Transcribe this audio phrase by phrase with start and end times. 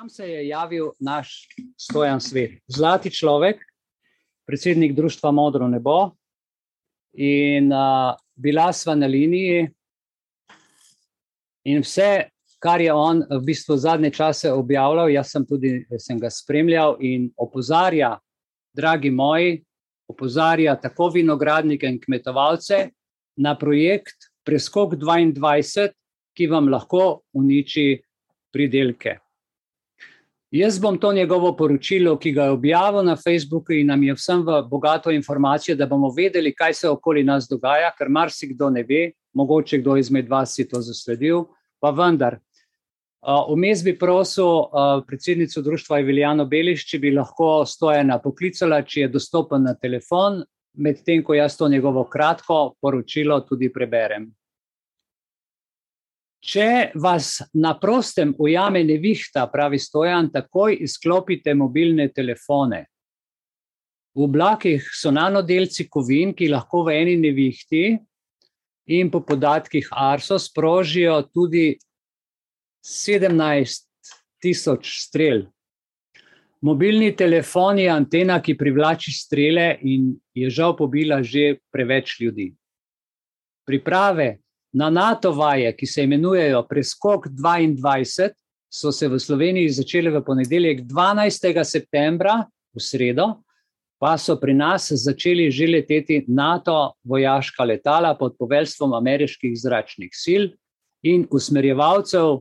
[0.00, 3.58] Nam se je javil naš stojan svet, zlati človek,
[4.46, 6.14] predsednik Društva Modro nebo.
[7.12, 9.68] In uh, bila sva na liniji,
[11.68, 16.32] in vse, kar je on v bistvu zadnje čase objavljal, jaz sem tudi sem ga
[16.32, 18.14] spremljal in opozarja,
[18.72, 19.58] dragi moji,
[20.08, 22.86] opozarja tako vinogradnike in kmetovalce
[23.36, 25.90] na projekt Preskok 22,
[26.32, 27.90] ki vam lahko uniči
[28.48, 29.20] pridelke.
[30.50, 34.40] Jaz bom to njegovo poročilo, ki ga je objavil na Facebooku in nam je vsem
[34.42, 39.12] v bogato informacijo, da bomo vedeli, kaj se okoli nas dogaja, ker marsikdo ne ve,
[39.34, 41.44] mogoče kdo izmed vas si to zasledil,
[41.78, 42.40] pa vendar.
[43.22, 44.66] Vmes bi prosil
[45.06, 50.42] predsednico društva Eviljano Beliš, če bi lahko stojena poklicala, če je dostopen na telefon,
[50.74, 54.26] medtem ko jaz to njegovo kratko poročilo tudi preberem.
[56.40, 62.86] Če vas na prostem ujame nevihta, pravi stojan, takoj izklopite mobilne telefone.
[64.16, 67.84] V oblakih so nanodelci kovin, ki lahko v eni nevihti
[68.90, 71.76] in po podatkih Arso sprožijo tudi
[72.82, 75.44] 17 tisoč strel.
[76.64, 82.50] Mobilni telefon je antena, ki privlači strele in je žal pobila že preveč ljudi.
[83.64, 84.40] Priprave
[84.72, 88.30] Na NATO vaje, ki se imenujejo Preskok 22,
[88.70, 91.64] so se v Sloveniji začele v ponedeljek 12.
[91.64, 93.42] septembra, v sredo,
[93.98, 100.44] pa so pri nas začeli že leteti NATO vojaška letala pod poveljstvom ameriških zračnih sil
[101.02, 102.40] in usmerjevalcev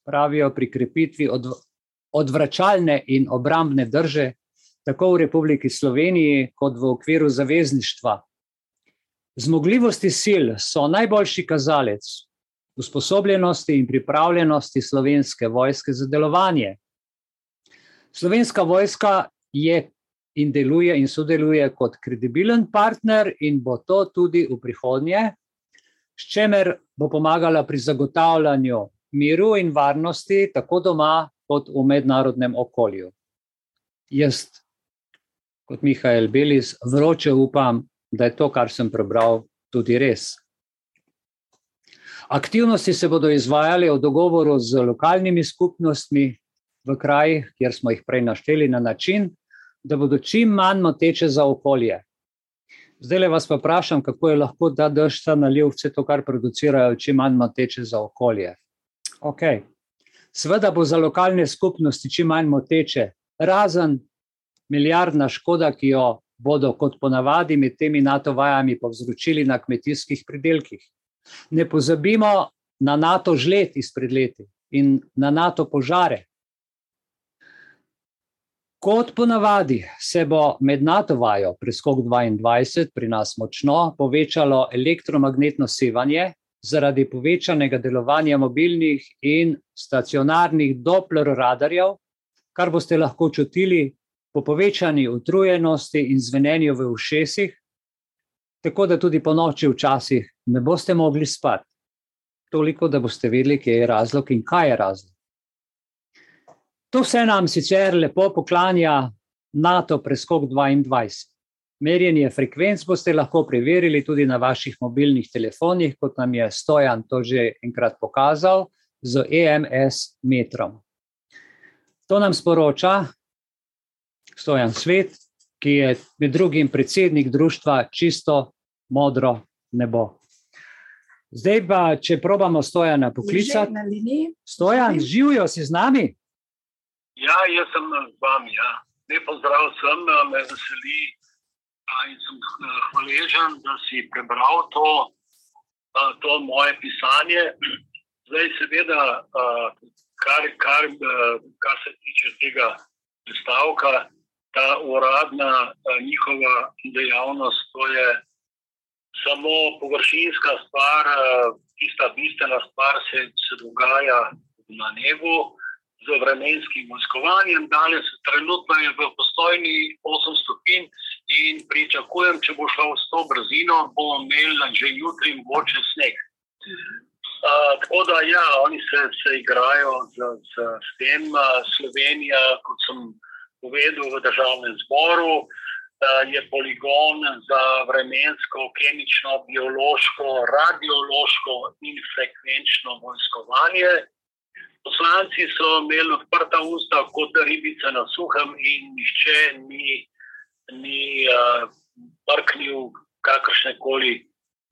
[0.06, 1.46] pravijo pri krepitvi od,
[2.12, 4.32] odvračalne in obrambne drže,
[4.86, 8.22] tako v Republiki Sloveniji, kot v okviru zavezništva.
[9.36, 12.04] Zmogljivosti sil so najboljši kazalec
[12.76, 16.76] usposobljenosti in pripravljenosti slovenske vojske za delovanje.
[18.12, 19.90] Slovenska vojska je
[20.34, 25.32] in deluje in sodeluje kot kredibilen partner, in bo to tudi v prihodnje,
[26.16, 28.80] s čimer bo pomagala pri zagotavljanju
[29.12, 33.10] miru in varnosti, tako doma, kot v mednarodnem okolju.
[34.10, 34.46] Jaz,
[35.68, 40.34] kot Mihajl Belis, vroče upam, da je to, kar sem prebral, tudi res.
[42.28, 46.26] Aktivnosti se bodo izvajale v dogovoru z lokalnimi skupnostmi
[46.86, 49.30] v krajih, kjer smo jih prej našteli, na način,
[49.84, 52.00] da bodo čim manj moteče za okolje.
[53.00, 56.24] Zdaj le vas pa vprašam, kako je lahko ta dež, ta naliv, vse to, kar
[56.24, 58.54] producirajo, čim manj moteče za okolje.
[59.20, 59.42] Ok.
[60.32, 63.98] Sveda bo za lokalne skupnosti čim manj moteče, razen
[64.68, 66.06] milijardna škoda, ki jo
[66.38, 70.82] bodo, kot ponavadi, med temi NATO vajami povzročili na kmetijskih pridelkih.
[71.50, 72.50] Ne pozabimo
[72.80, 76.26] na NATO žlet izpred leti in na NATO požare,
[78.86, 86.26] Kot ponavadi se bo med NATO vajo preskok 22 pri nas močno povečalo elektromagnetno sevanje
[86.62, 91.96] zaradi povečanega delovanja mobilnih in stacionarnih Doppler radarjev,
[92.52, 93.94] kar boste lahko čutili
[94.36, 97.52] po povečani utrujenosti in zvenenju v ušesih,
[98.60, 101.64] tako da tudi po noči včasih ne boste mogli spati.
[102.52, 105.14] Toliko, da boste vedeli, kje je razlog in kaj je razlog.
[106.92, 109.08] To vse nam sicer lepo poklanja
[109.56, 111.24] NATO preskok 22.
[111.80, 117.22] Merjenje frekvenc boste lahko preverili tudi na vaših mobilnih telefonih, kot nam je Stojan to
[117.22, 118.68] že enkrat pokazal,
[119.00, 120.82] z EMS metrom.
[122.08, 123.06] To nam sporoča
[124.36, 125.16] Stojan Svet,
[125.62, 128.52] ki je med drugim predsednik društva Čisto
[128.88, 129.40] modro
[129.72, 130.20] nebo.
[131.30, 133.72] Zdaj pa, če probamo Stojana poklicati.
[134.46, 136.04] Stojan, živijo si z nami?
[137.16, 138.52] Ja, jaz sem z vami.
[138.54, 138.70] Ja.
[139.10, 140.00] Lep pozdrav vsem,
[140.30, 141.00] me veseli
[142.10, 144.88] in sem eh, hvaležen, da si prebral to,
[146.22, 147.42] to moje pisanje.
[148.26, 149.02] Zdaj, seveda,
[150.24, 150.88] kar, kar,
[151.62, 152.72] kar se tiče tega
[153.42, 154.10] stavka,
[154.56, 155.52] ta uradna
[156.08, 156.56] njihova
[156.96, 158.06] dejavnost, to je
[159.24, 161.04] samo površinska stvar,
[161.78, 164.20] tista bistvena stvar se, se dogaja
[164.80, 165.36] na nebu
[166.06, 167.62] z vremenskim vojskovanjem.
[167.76, 170.84] Danes trenutno je v postojni 8 stopinj
[171.42, 176.14] in pričakujem, če bo šlo s to brzino, bomo imeli že jutri mogoče sneg.
[177.46, 180.16] Uh, tako da, ja, oni se, se igrajo z,
[180.50, 180.54] z,
[180.86, 182.98] z tem, uh, Slovenija, kot sem
[183.62, 191.54] povedal v državnem zboru, uh, je poligon za vremensko, kemično, biološko, radiološko
[191.88, 193.92] in frekvenčno vojskovanje.
[194.86, 200.06] Poslanci so imeli odprta usta, kot ribice na suhem, in nihče ni,
[200.82, 201.66] ni uh,
[202.28, 202.92] prknil
[203.26, 204.14] kakršne koli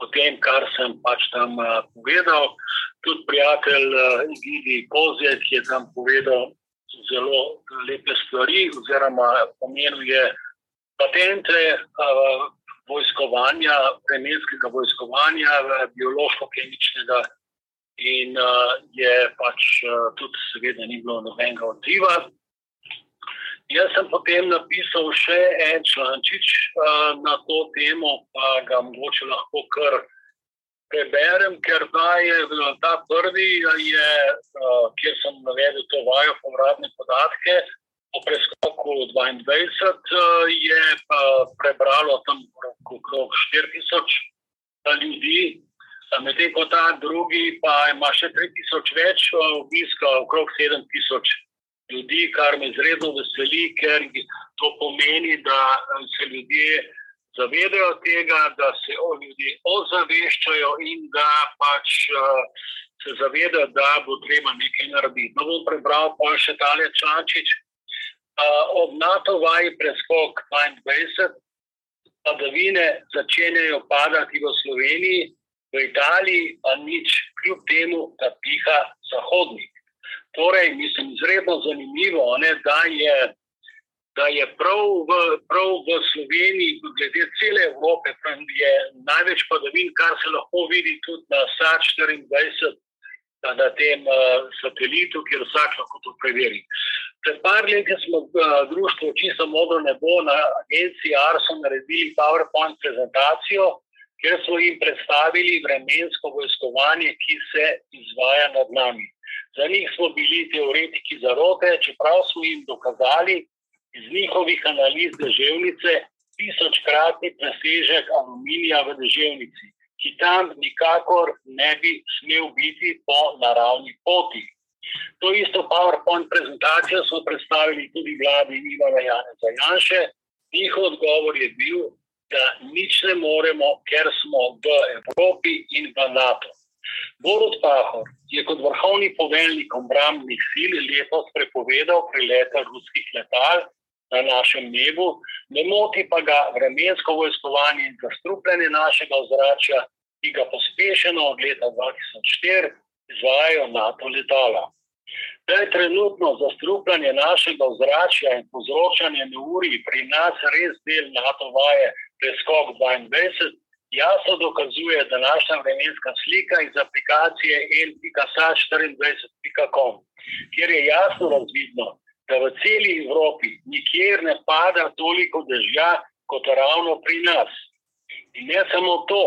[0.02, 2.54] o tem, kar sem pač tam uh, povedal.
[3.04, 6.54] Tudi prijatelj uh, Gidi Kozje, ki je tam povedal
[7.10, 7.40] zelo
[7.88, 9.28] lepe stvari, oziroma
[9.60, 10.22] pomenil je
[10.98, 12.46] patente uh,
[12.88, 13.76] vojskovanja,
[14.08, 15.52] vremenskega vojskovanja,
[15.96, 17.20] biološko-kemičnega
[18.14, 22.14] in uh, je pač uh, tudi, seveda, ni bilo nobenega odziva.
[23.72, 25.38] Jaz sem potem napisal še
[25.70, 30.02] en člančič uh, na to temo, pa ga mogoče lahko kar
[30.92, 32.36] preberem, ker ta, je,
[32.82, 34.10] ta prvi, je,
[35.00, 37.56] kjer sem navedel to vajo, povratne podatke.
[38.14, 40.82] Po preskoku 22 je
[41.58, 42.44] prebralo tam
[42.86, 45.62] okrog 4000 ljudi,
[46.22, 51.34] medtem ko ta drugi pa ima še 3000 več obiska, okrog 7000
[51.90, 54.06] ljudi, kar me izredno veseli, ker
[54.62, 55.60] to pomeni, da
[56.14, 56.84] se ljudje
[57.38, 61.94] zavedajo tega, da se o ljudje ozaveščajo in da pač
[63.02, 65.34] se zavedajo, da bo treba nekaj narediti.
[65.36, 67.54] No, bom prebral pa še tale člančič.
[68.80, 71.28] Ob NATO vaji preskok 22,
[72.24, 75.30] padavine začenjajo padati v Sloveniji,
[75.74, 79.70] v Italiji pa nič, kljub temu, da piha zahodnik.
[80.34, 83.14] Torej, mislim, izredno zanimivo, ne, da, je,
[84.16, 85.12] da je prav v,
[85.50, 88.14] prav v Sloveniji, glede cele Evrope,
[88.62, 88.73] je
[89.11, 92.75] največ padavin, kar se lahko vidi tudi na SAD-24,
[93.61, 96.62] na tem uh, satelitu, kjer vsak lahko to preveri.
[97.25, 102.78] Pred par leti smo v uh, društvu Čisto modro nebo na agenciji Arso naredili PowerPoint
[102.80, 103.83] prezentacijo,
[104.23, 107.64] kjer smo jim predstavili vremensko vojskovanje, ki se
[108.00, 109.06] izvaja nad nami.
[109.56, 113.37] Za njih smo bili teoretiki zarote, čeprav smo jim dokazali
[113.98, 115.92] iz njihovih analiz deževnice
[116.38, 119.66] tisočkratni presežek aluminija v deževnici,
[120.02, 124.42] ki tam nikakor ne bi smel biti po naravni poti.
[125.22, 130.00] To isto PowerPoint prezentacijo smo predstavili tudi vladi Ivana Janeza Janše.
[130.54, 131.80] Njihov odgovor je bil,
[132.34, 132.42] da
[132.74, 136.50] nič ne moremo, ker smo v Evropi in v NATO.
[137.24, 143.64] Borod Pahor je kot vrhovni poveljnik obrambnih sil letos prepovedal prilete ruskih letal
[144.14, 145.09] na našem nebu,
[145.54, 149.78] ne moti pa ga vremensko vojskovanje in zastrupljanje našega ozračja,
[150.21, 152.71] ki ga pospešeno od leta 2004
[153.12, 154.64] izvajajo NATO letala.
[155.47, 161.87] Da je trenutno zastrupljanje našega ozračja in povzročanje neuri pri nas res del NATO vaje
[162.21, 163.49] preskok 22,
[164.02, 169.92] jasno dokazuje današnja vremenska slika iz aplikacije n.sa24.com,
[170.54, 171.87] kjer je jasno razvidno,
[172.28, 177.50] da v celi Evropi nikjer ne pada toliko dežja kot ravno pri nas.
[178.35, 179.25] In ne samo to,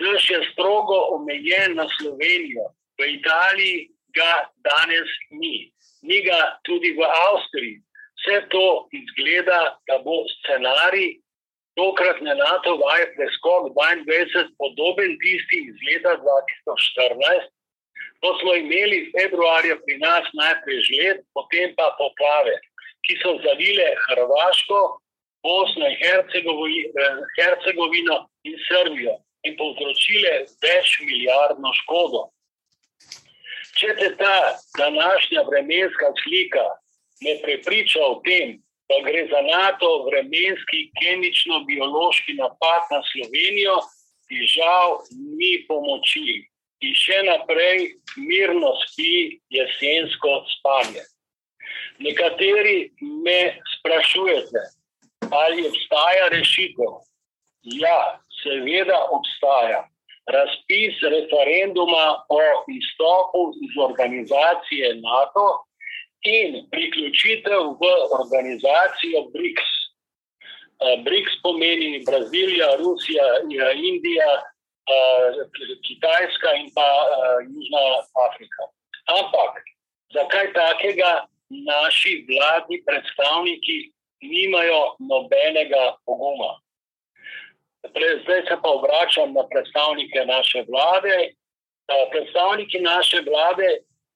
[0.00, 5.72] dež je strogo omejen na Slovenijo, v Italiji ga danes ni,
[6.02, 7.80] ni ga tudi v Avstriji.
[8.22, 11.18] Vse to izgleda, da bo scenarij
[11.74, 17.50] tokratne NATO vaje preskok 22 podoben tisti iz leta 2014.
[18.22, 22.54] To smo imeli februarja pri nas najprej žled, potem pa poplave,
[23.02, 24.80] ki so zavile Hrvaško,
[25.42, 25.96] Bosno in
[27.36, 32.28] Hercegovino in Srbijo in povzročile več milijardno škodo.
[33.74, 34.36] Če te ta
[34.78, 36.62] današnja vremenska slika
[37.26, 43.80] ne prepriča o tem, da gre za NATO vremenski, kemično-biološki napad na Slovenijo,
[44.28, 46.51] ki žal ni pomoči.
[46.82, 51.04] In še naprej mirno spi jesensko spanje.
[52.02, 52.90] Nekateri
[53.22, 53.40] me
[53.76, 54.62] sprašujete,
[55.30, 56.98] ali obstaja rešitev.
[57.78, 59.84] Ja, seveda obstaja.
[60.26, 65.46] Razpis referenduma o izstopu iz organizacije NATO
[66.22, 69.70] in priključitev v organizacijo BRICS.
[70.82, 73.26] Eh, BRICS pomeni Brazilija, Rusija,
[73.74, 74.30] Indija,
[75.86, 77.82] Kitajska in pa eh, Južna
[78.26, 78.62] Afrika.
[79.06, 79.62] Ampak
[80.14, 86.58] zakaj takega naši vladni predstavniki nimajo nobenega poguma?
[88.22, 91.34] Zdaj se pa obračam na predstavnike naše vlade.
[92.12, 93.68] Predstavniki naše vlade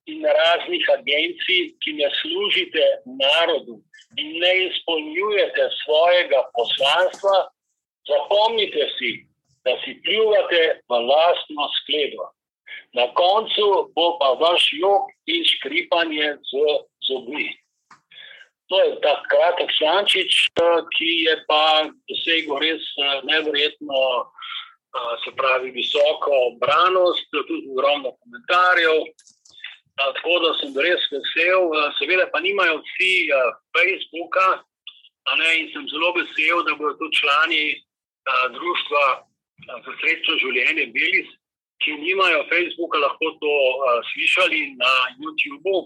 [0.06, 3.82] in raznih agencij, ki ne služite narodu
[4.16, 7.36] in ne izpolnjujete svojega poslanstva,
[8.08, 9.26] zapomnite si,
[9.66, 12.30] da si pljuvate v lastno skledo.
[12.94, 16.50] Na koncu bo pa vaš jog in škripanje z
[17.08, 17.48] zobmi.
[18.70, 20.32] To je ta kratek člančič,
[20.94, 22.82] ki je pa dosegel res
[23.30, 24.00] nevrjetno,
[25.22, 28.96] se pravi, visoko obranost, tudi ogromno komentarjev.
[29.96, 33.12] Tako da sem res vesel, seveda pa nimajo vsi
[33.76, 34.48] Facebooka,
[35.40, 37.64] ne, in sem zelo vesel, da bodo tudi člani
[38.56, 39.04] društva
[39.64, 41.28] za srečno življenje Belis,
[41.84, 43.54] ki nimajo Facebooka, lahko to
[44.12, 45.76] slišali na YouTubu,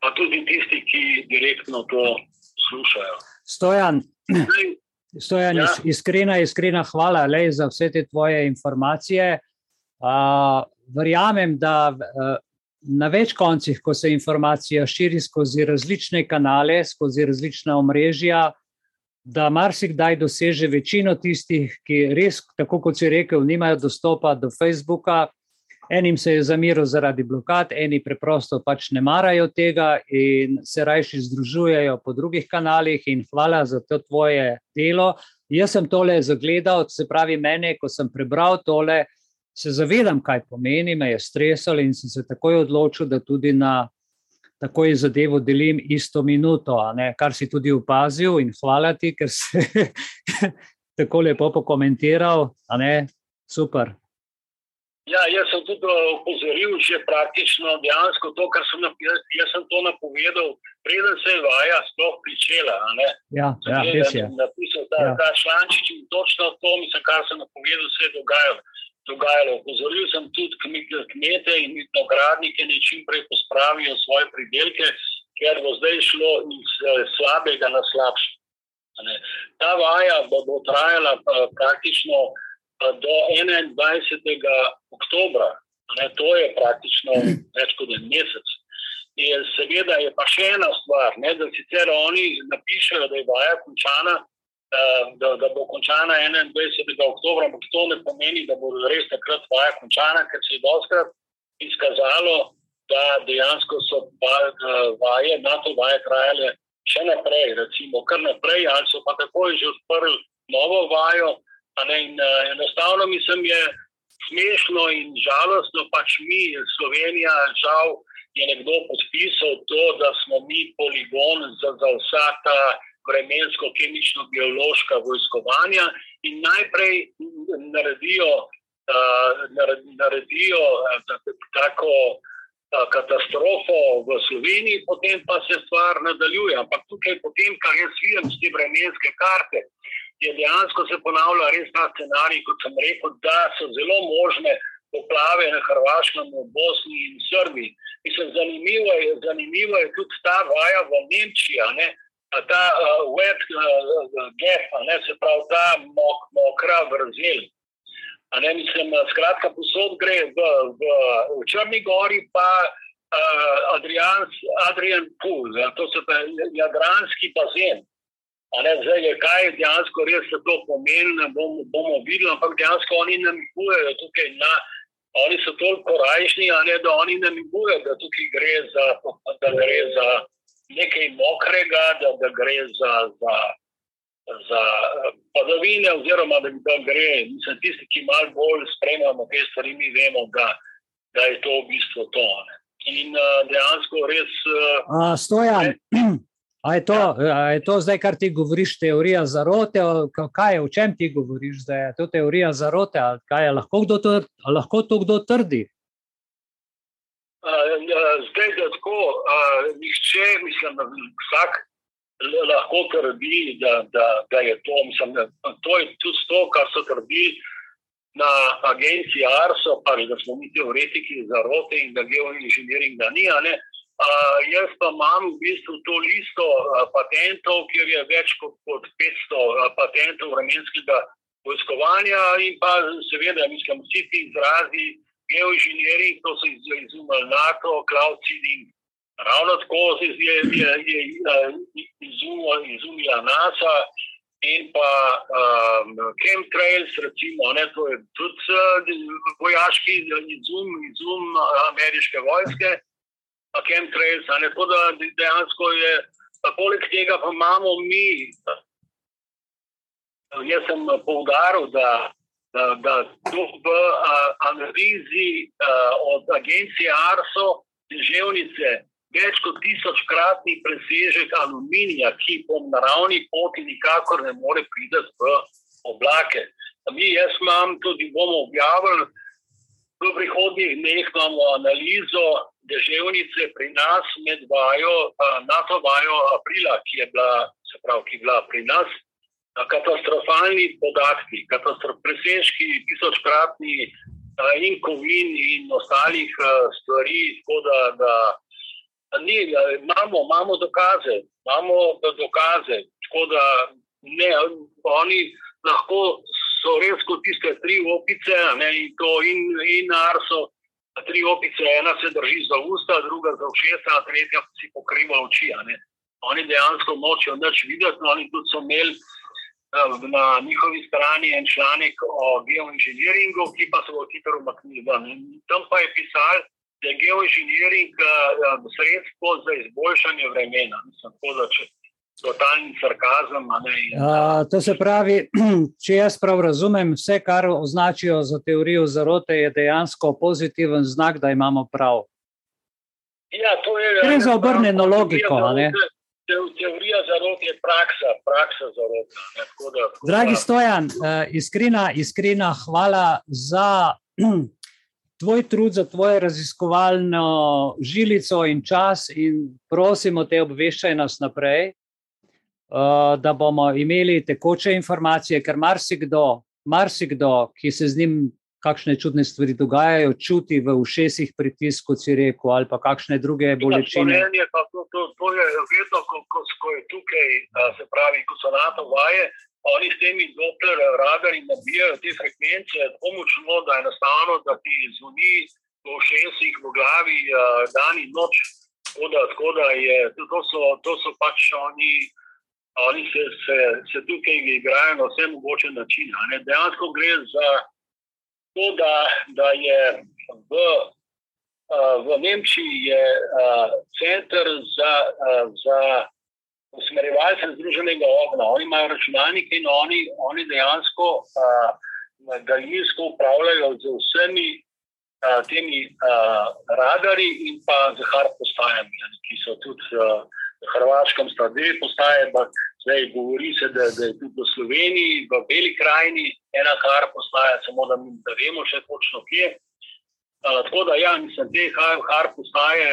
[0.00, 2.04] pa tudi tisti, ki direktno to
[2.68, 3.16] slušajo.
[3.44, 4.02] Stojan.
[5.18, 5.68] Stojan, ja.
[5.84, 9.38] iskrena, iskrena hvala lej, za vse te tvoje informacije.
[9.98, 10.62] Uh,
[10.94, 12.36] verjamem, da uh,
[12.82, 18.52] na več koncih, ko se informacija širi skozi različne kanale, skozi različna omrežja,
[19.28, 25.26] da marsikdaj doseže večino tistih, ki res, tako kot si rekel, nimajo dostopa do Facebooka.
[25.92, 31.20] Enim se je zamiril zaradi blokad, eni preprosto pač ne marajo tega in se rajši
[31.26, 33.04] združujejo po drugih kanalih.
[33.06, 35.14] In hvala za to tvoje delo.
[35.48, 39.04] Jaz sem tole zagledal, se pravi, mene, ko sem prebral tole,
[39.56, 43.88] se zavedam, kaj pomeni, me je stresalo in sem se takoj odločil, da tudi na
[44.60, 46.76] takoj zadevo delim isto minuto,
[47.18, 49.62] kar si tudi opazil in hvala ti, ker si
[50.98, 52.50] tako lepo pokomentiral.
[53.48, 53.94] Super.
[55.08, 59.16] Ja, jaz sem tudi opozoril, že praktično dejansko to, kar sem napisal.
[59.40, 60.48] Jaz sem to napovedal,
[60.84, 62.76] preden se je vaja sploh pričela.
[63.32, 64.26] Ja, ja, res je.
[64.36, 65.14] Napisal ta, ja.
[65.16, 68.60] ta člančič in točno to, mislim, kar sem napovedal, se je dogajalo.
[69.10, 69.58] Dogajalo.
[69.60, 74.86] Opozoril sem tudi kmete in vinogradnike, da čim prej pospravijo svoje pridelke,
[75.38, 78.30] ker bo zdaj šlo iz eh, slabega na slabše.
[79.62, 81.12] Ta vaja bo, bo trajala
[81.58, 82.18] praktično
[83.04, 84.46] do 21.
[84.90, 85.50] oktobra,
[85.98, 87.12] ne, to je praktično
[87.58, 88.56] več kot en mesec.
[89.18, 93.54] In seveda je pa še ena stvar, ne, da sicer oni napišejo, da je vaja
[93.64, 94.14] končana,
[95.20, 96.98] da, da bo končana 21.
[97.08, 101.12] oktobra, ampak to ne pomeni, da bo res takrat vaja končana, ker se je doskrat
[101.64, 102.54] izkazalo,
[102.88, 106.54] da dejansko so vaje, NATO vaje trajale
[106.88, 110.16] še naprej, recimo kar naprej, ali so pa takoj že odprli
[110.52, 111.36] novo vajo,
[111.78, 113.62] In, uh, enostavno mi se je
[114.26, 116.42] smešno in žalostno, pač mi,
[116.74, 117.88] Slovenija, žal
[118.34, 122.60] je nekdo podpisal to, da smo mi poligon za, za vsa ta
[123.10, 125.84] vremensko, kemično, biološka vojskovanja
[126.28, 126.96] in najprej
[127.74, 129.44] naredijo, uh,
[130.00, 131.20] naredijo uh,
[131.58, 131.94] tako.
[132.68, 136.52] Katastrofo v Sloveniji, potem pa se stvar nadaljuje.
[136.60, 139.62] Ampak tukaj, potem, kar jaz vidim z te vremenske karte,
[140.20, 144.52] je dejansko se ponavlja res ta scenarij, kot sem rekel, da so zelo možne
[144.92, 147.70] poplave na Hrvaškem, v Bosni in Srbiji.
[148.06, 151.88] Mislim, zanimivo, je, zanimivo je tudi ta vaja v Nemčiji, ne?
[152.30, 154.96] Ta uh, wet uh, gap, ne?
[155.06, 157.48] se pravi ta mok, mokra vrzel.
[158.42, 160.90] Ne, mislim, skratka, posod gre v, v,
[161.32, 164.28] v Črni Gori, pa uh, Adrian,
[164.68, 167.80] Adrian Pool, to se pravi Jadranski bazen.
[168.64, 174.28] Ne, zdaj, kaj dejansko res to pomeni, bomo, bomo videli, ampak dejansko oni namigujejo tukaj
[174.40, 174.52] na.
[175.24, 178.86] Oni so toliko rajšni, ne, da oni namigujejo, da tukaj gre za,
[179.40, 180.08] da gre za
[180.80, 183.36] nekaj mokrega, da, da gre za, za,
[184.48, 184.62] za
[185.34, 187.12] padavine, oziroma da, da gre.
[187.32, 190.48] Mislim, tisti, ki malo bolj spremljamo te stvari, mi vemo, da,
[191.14, 192.28] da je to v bistvu to.
[192.46, 192.54] Ne.
[192.88, 194.32] In uh, dejansko res.
[194.48, 195.74] Uh, Stojan.
[195.92, 196.06] Ne,
[196.62, 197.36] A je, to, ja.
[197.36, 199.80] a je to zdaj, kar ti govoriš, teorija zarote?
[200.32, 202.98] Kaj je, o čem ti govoriš, da je to teorija zarote?
[203.30, 204.14] Je, lahko, kdo to,
[204.54, 205.68] lahko to kdo trdi?
[207.42, 208.98] Zdaj, da tako,
[209.80, 210.84] nihče, mislim, da
[211.22, 211.52] vsak
[212.50, 214.76] lahko trdi, da, da, da je to.
[214.90, 215.22] Mislim, da
[215.64, 217.38] to je tudi to, kar so trdili
[218.22, 218.30] na
[218.72, 223.24] agenciji ARSO, pa da smo mi teoretiki zarote in da geoinženiring da ni.
[223.98, 228.84] Uh, jaz pa imam v bistvu to listo uh, patentov, kjer je več kot, kot
[229.02, 230.98] 500 uh, patentov vremenskega
[231.46, 232.70] vojskovanja in pa
[233.10, 234.86] seveda, mislim, vsi ti izrazi
[235.32, 238.64] geoinženirji, to so iz, izumili NATO, cloud seeding,
[239.28, 241.00] ravno tako je, je, je, je
[241.32, 243.74] uh, izumila NASA
[244.52, 244.90] in pa
[245.40, 245.88] um,
[246.22, 249.94] chemtrails, recimo, ne, to je tudi uh, vojaški
[250.36, 251.24] izum, izum
[251.70, 252.70] ameriške vojske
[253.52, 254.78] pa chemtrails, tako da
[255.20, 255.92] dejansko je,
[256.56, 258.08] poleg tega pa imamo mi.
[260.50, 262.12] Jaz sem poudaril, da,
[262.54, 262.94] da,
[263.30, 263.68] tu v
[264.50, 265.50] analizi
[266.14, 268.70] od agencije Arso deževnice
[269.16, 275.36] več kot tisočkratni presežek aluminija, ki po naravni poti nikakor ne more priti v
[275.88, 276.44] oblake.
[276.92, 279.08] Mi, jaz imam tudi, bomo objavili,
[279.98, 282.26] v prihodnjih dneh imamo analizo
[282.70, 284.94] deževnice pri nas med vajo,
[285.48, 287.30] NATO vajo aprila, ki je bila,
[287.68, 288.88] se pravi, ki je bila pri nas.
[289.58, 291.46] Katastrofalni podatki,
[292.02, 293.88] presežki, tisočkratni
[294.62, 296.30] in kovin in ostalih
[296.82, 299.50] stvari, tako da, da ni,
[299.82, 301.16] imamo, imamo dokaze,
[301.46, 303.44] imamo dokaze, tako da
[304.02, 304.30] ne,
[304.82, 305.20] oni
[305.66, 306.22] lahko
[306.62, 309.42] so res kot tiste tri opice, ne, in to in,
[309.78, 310.40] in arso,
[311.06, 315.52] tri opice, ena se drži za usta, druga za ušesa, tretja si pokriva oči.
[316.30, 318.94] Oni dejansko nočejo nič videti, no, oni tudi so imeli.
[319.76, 324.80] Eh, na njihovi strani en članek o geoinženiringu, ki pa so ga hitro umaknili.
[325.50, 326.36] Tam pa je pisal,
[326.80, 328.08] da je geoinženiring uh,
[328.74, 330.78] sredstvo za izboljšanje vremena.
[330.88, 331.62] Mislim, da če
[332.24, 333.44] totalni sarkazem.
[333.52, 335.16] Uh, to se pravi,
[335.84, 341.34] če jaz prav razumem, vse, kar označijo za teorijo zarote, je dejansko pozitiven znak, da
[341.36, 342.06] imamo prav.
[343.36, 343.88] Ja, to je.
[344.00, 345.36] Gre za obrnjeno logiko.
[346.28, 349.14] Teorija zarote je praksa, praksa zarote.
[350.06, 350.88] Dragi Stojan,
[351.30, 353.94] iskrena, iskrena hvala za
[355.20, 363.16] tvoj trud, za tvojo raziskovalno žilico in čas, in prosimo te, obveščaj nas naprej, uh,
[363.20, 368.18] da bomo imeli tekoče informacije, ker marsikdo, marsikdo, ki se z njim
[368.64, 373.54] kakšne čudne stvari dogajajo, čuti v ušesih pritisk, kot si rekel, ali pa kakšne druge
[373.54, 374.18] ja, bolečine.
[374.34, 377.28] Ja, to, to, to je vedno, ko, ko, ko je tukaj,
[377.78, 379.30] se pravi, ko so NATO vaje.
[379.74, 384.76] Oni s temi doppler radarji nabijajo te frekvence tako močno, da je enostavno, da ti
[384.98, 385.34] zvoni
[385.86, 387.18] v šestih v glavi
[387.74, 388.34] dan in noč.
[388.88, 391.92] Tako da, tako da je, to, so, to so pač oni,
[392.90, 393.58] oni se, se,
[393.90, 396.40] se tukaj igrajo na vse mogoče načine.
[396.48, 397.48] Dejansko gre za
[398.58, 398.94] to, da,
[399.38, 399.80] da je
[400.50, 400.68] v,
[402.06, 403.02] v Nemčiji je
[404.02, 404.92] center za.
[405.64, 405.80] za
[406.72, 408.44] usmerjevalce Združenega ogna.
[408.54, 411.06] Oni imajo računalnike in oni, oni dejansko
[412.50, 414.48] daljinsko upravljajo z vsemi
[415.28, 416.12] a, temi a,
[416.80, 422.30] radari in pa z hard postajami, ki so tudi v Hrvaškem sta dve postaje,
[422.88, 427.60] zdaj govori se, da, da je tudi v Sloveniji, v Beli krajini ena hard postaja,
[427.68, 429.52] samo da, da vemo še točno kje.
[430.38, 432.90] Uh, tako da, ja, mislim, te hard postaje,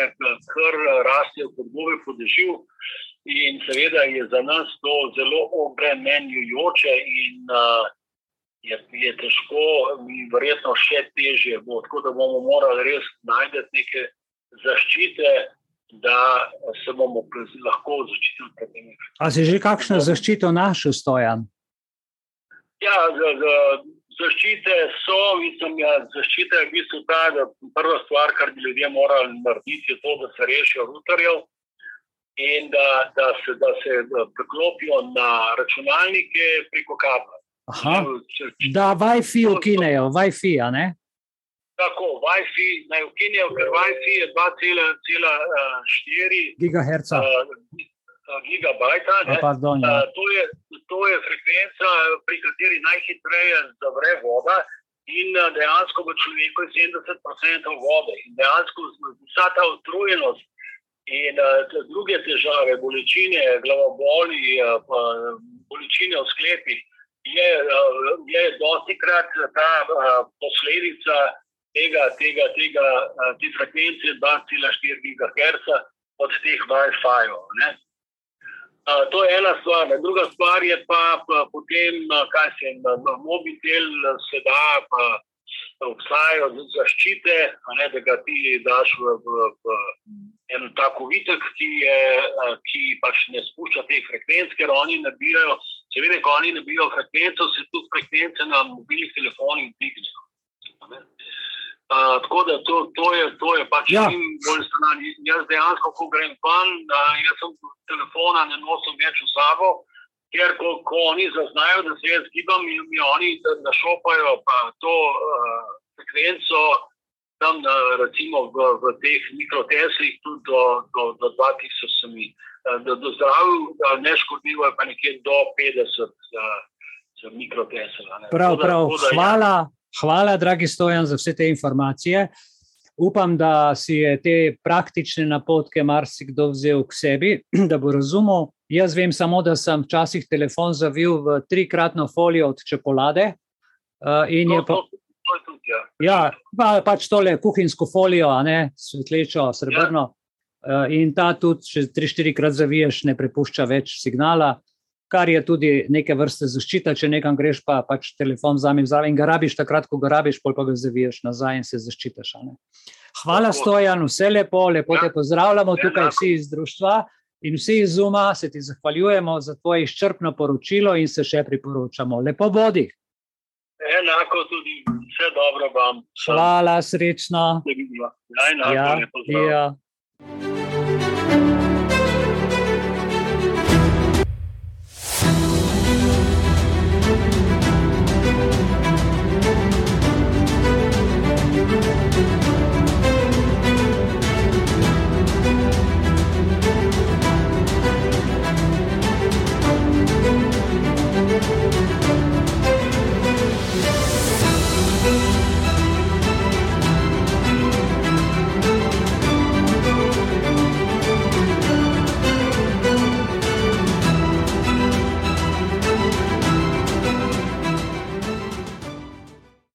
[0.51, 0.77] kar
[1.07, 7.87] rastejo kot gove podežil, uh, In seveda je za nas to zelo obremenjujoče, in uh,
[8.61, 9.63] je, je težko,
[10.05, 11.81] in verjetno še težje bo.
[11.87, 14.03] Tako da bomo morali res najti neke
[14.61, 15.31] zaščite,
[15.91, 16.51] da
[16.83, 17.25] se bomo
[17.65, 18.93] lahko zaščitili pred tem.
[19.19, 21.45] Ali si že kakšno zaščito našel, stojan?
[22.83, 23.51] Ja, z, z,
[24.19, 28.89] zaščite so, mislim, ja, zaščita je v bistvu ta, da prva stvar, kar bi ljudje
[28.89, 31.43] morali narediti, je to, da se rešijo rutarjev
[32.35, 34.01] in da, da se, da se
[34.35, 37.37] priklopijo na računalnike preko kabla.
[38.75, 40.85] Da, Wi-Fi ukinejo, Wi-Fi, a ne?
[41.81, 47.11] Tako, Wi-Fi naj ukinejo, ker Wi-Fi je 2,4 GHz.
[48.47, 50.01] Gigabajta, pardon, ja.
[50.17, 50.43] to, je,
[50.89, 51.89] to je frekvenca,
[52.25, 54.57] pri kateri najhitreje zavre voda,
[55.05, 58.15] in dejansko v človeku je 70% vode.
[58.25, 58.81] In dejansko
[59.29, 60.41] vsa ta utrujenost,
[61.05, 65.37] In uh, druge težave, bolečine, glavoboli, uh,
[65.69, 66.79] bolečine v sklepih,
[67.29, 71.17] je, uh, je dosti krat ta uh, posledica
[71.75, 72.85] tega, tega, tega
[73.41, 75.67] te frekvence 2,4 GHz
[76.23, 77.35] od teh Wi-Fi-jev.
[78.85, 79.89] Uh, to je ena stvar.
[80.01, 82.83] Druga stvar je pa, pa potem, kaj se jim,
[83.25, 83.87] mobitel
[84.29, 84.65] se da.
[84.89, 85.05] Pa,
[85.83, 87.35] obstajajo zaščite,
[87.79, 89.77] ne, da ga ti daš v, v, v
[90.55, 91.97] en tako vitek, ki, je,
[92.71, 95.57] ki pač ne spušča te frekvence, ker oni nabijajo.
[95.95, 100.23] Seveda, ko oni nabijajo frekvenco, se tudi frekvence na mobilnih telefonih dvignejo.
[101.85, 104.05] Uh, tako da to, to, je, to je pač ja.
[104.09, 105.03] čim bolj stran.
[105.29, 107.51] Jaz dejansko, ko grem ven, uh, jaz sem
[107.91, 109.69] telefona ne nosim več v sabo,
[110.33, 113.29] ker ko, ko oni zaznajo, da se jaz gibam in mi oni
[113.67, 114.33] našopajo
[114.81, 114.95] to
[115.29, 116.63] uh, frekvenco
[117.37, 120.61] tam, na, recimo v, v teh mikroteslih, tudi do,
[120.95, 122.33] do, do 2000 sem jih.
[122.81, 126.45] Do, do zdravja, ne škodljivo je pa nekje do 50 za,
[127.21, 128.09] za mikrotesel.
[128.33, 128.89] Prav, prav.
[129.13, 129.69] Hvala,
[130.01, 132.27] hvala, dragi Stojan, za vse te informacije.
[132.97, 137.31] Upam, da si je te praktične napotke marsikdo vzel k sebi,
[137.69, 138.51] da bo razumel.
[138.71, 143.33] Jaz vem samo, da sem včasih telefon zavil v trikratno folijo od čokolade.
[144.05, 144.79] Uh, in je pa.
[145.65, 146.19] Ja, ja
[146.57, 150.07] pa, pač tole kuhinjsko folijo, ne, svetlečo, srebrno.
[150.65, 150.81] Ja.
[150.85, 154.55] Uh, in ta tudi, če tri, štiri krat zaviješ, ne prepušča več signala,
[155.07, 159.19] kar je tudi neke vrste zaščita, če nekam greš, pa pač telefon vzamem zraven in
[159.19, 162.33] ga rabiš takrat, ko ga rabiš, pol pa ga zaviješ nazaj in se zaščitaš.
[163.23, 163.59] Hvala, tako.
[163.59, 165.05] Stojan, vse lepo, lepo ja.
[165.05, 166.97] te pozdravljamo, ja, tukaj vsi iz društva
[167.45, 172.21] in vsi iz Zuma se ti zahvaljujemo za tvoje izčrpno poročilo in se še priporočamo.
[172.25, 172.87] Lepo bodi.
[173.85, 176.03] Enako tudi, vse dobro vam.
[176.17, 176.35] Sam.
[176.35, 177.47] Hvala, srečno.
[177.65, 178.11] Ja,
[178.51, 179.49] enako, ja, lepo zdrav.
[179.51, 180.64] ja.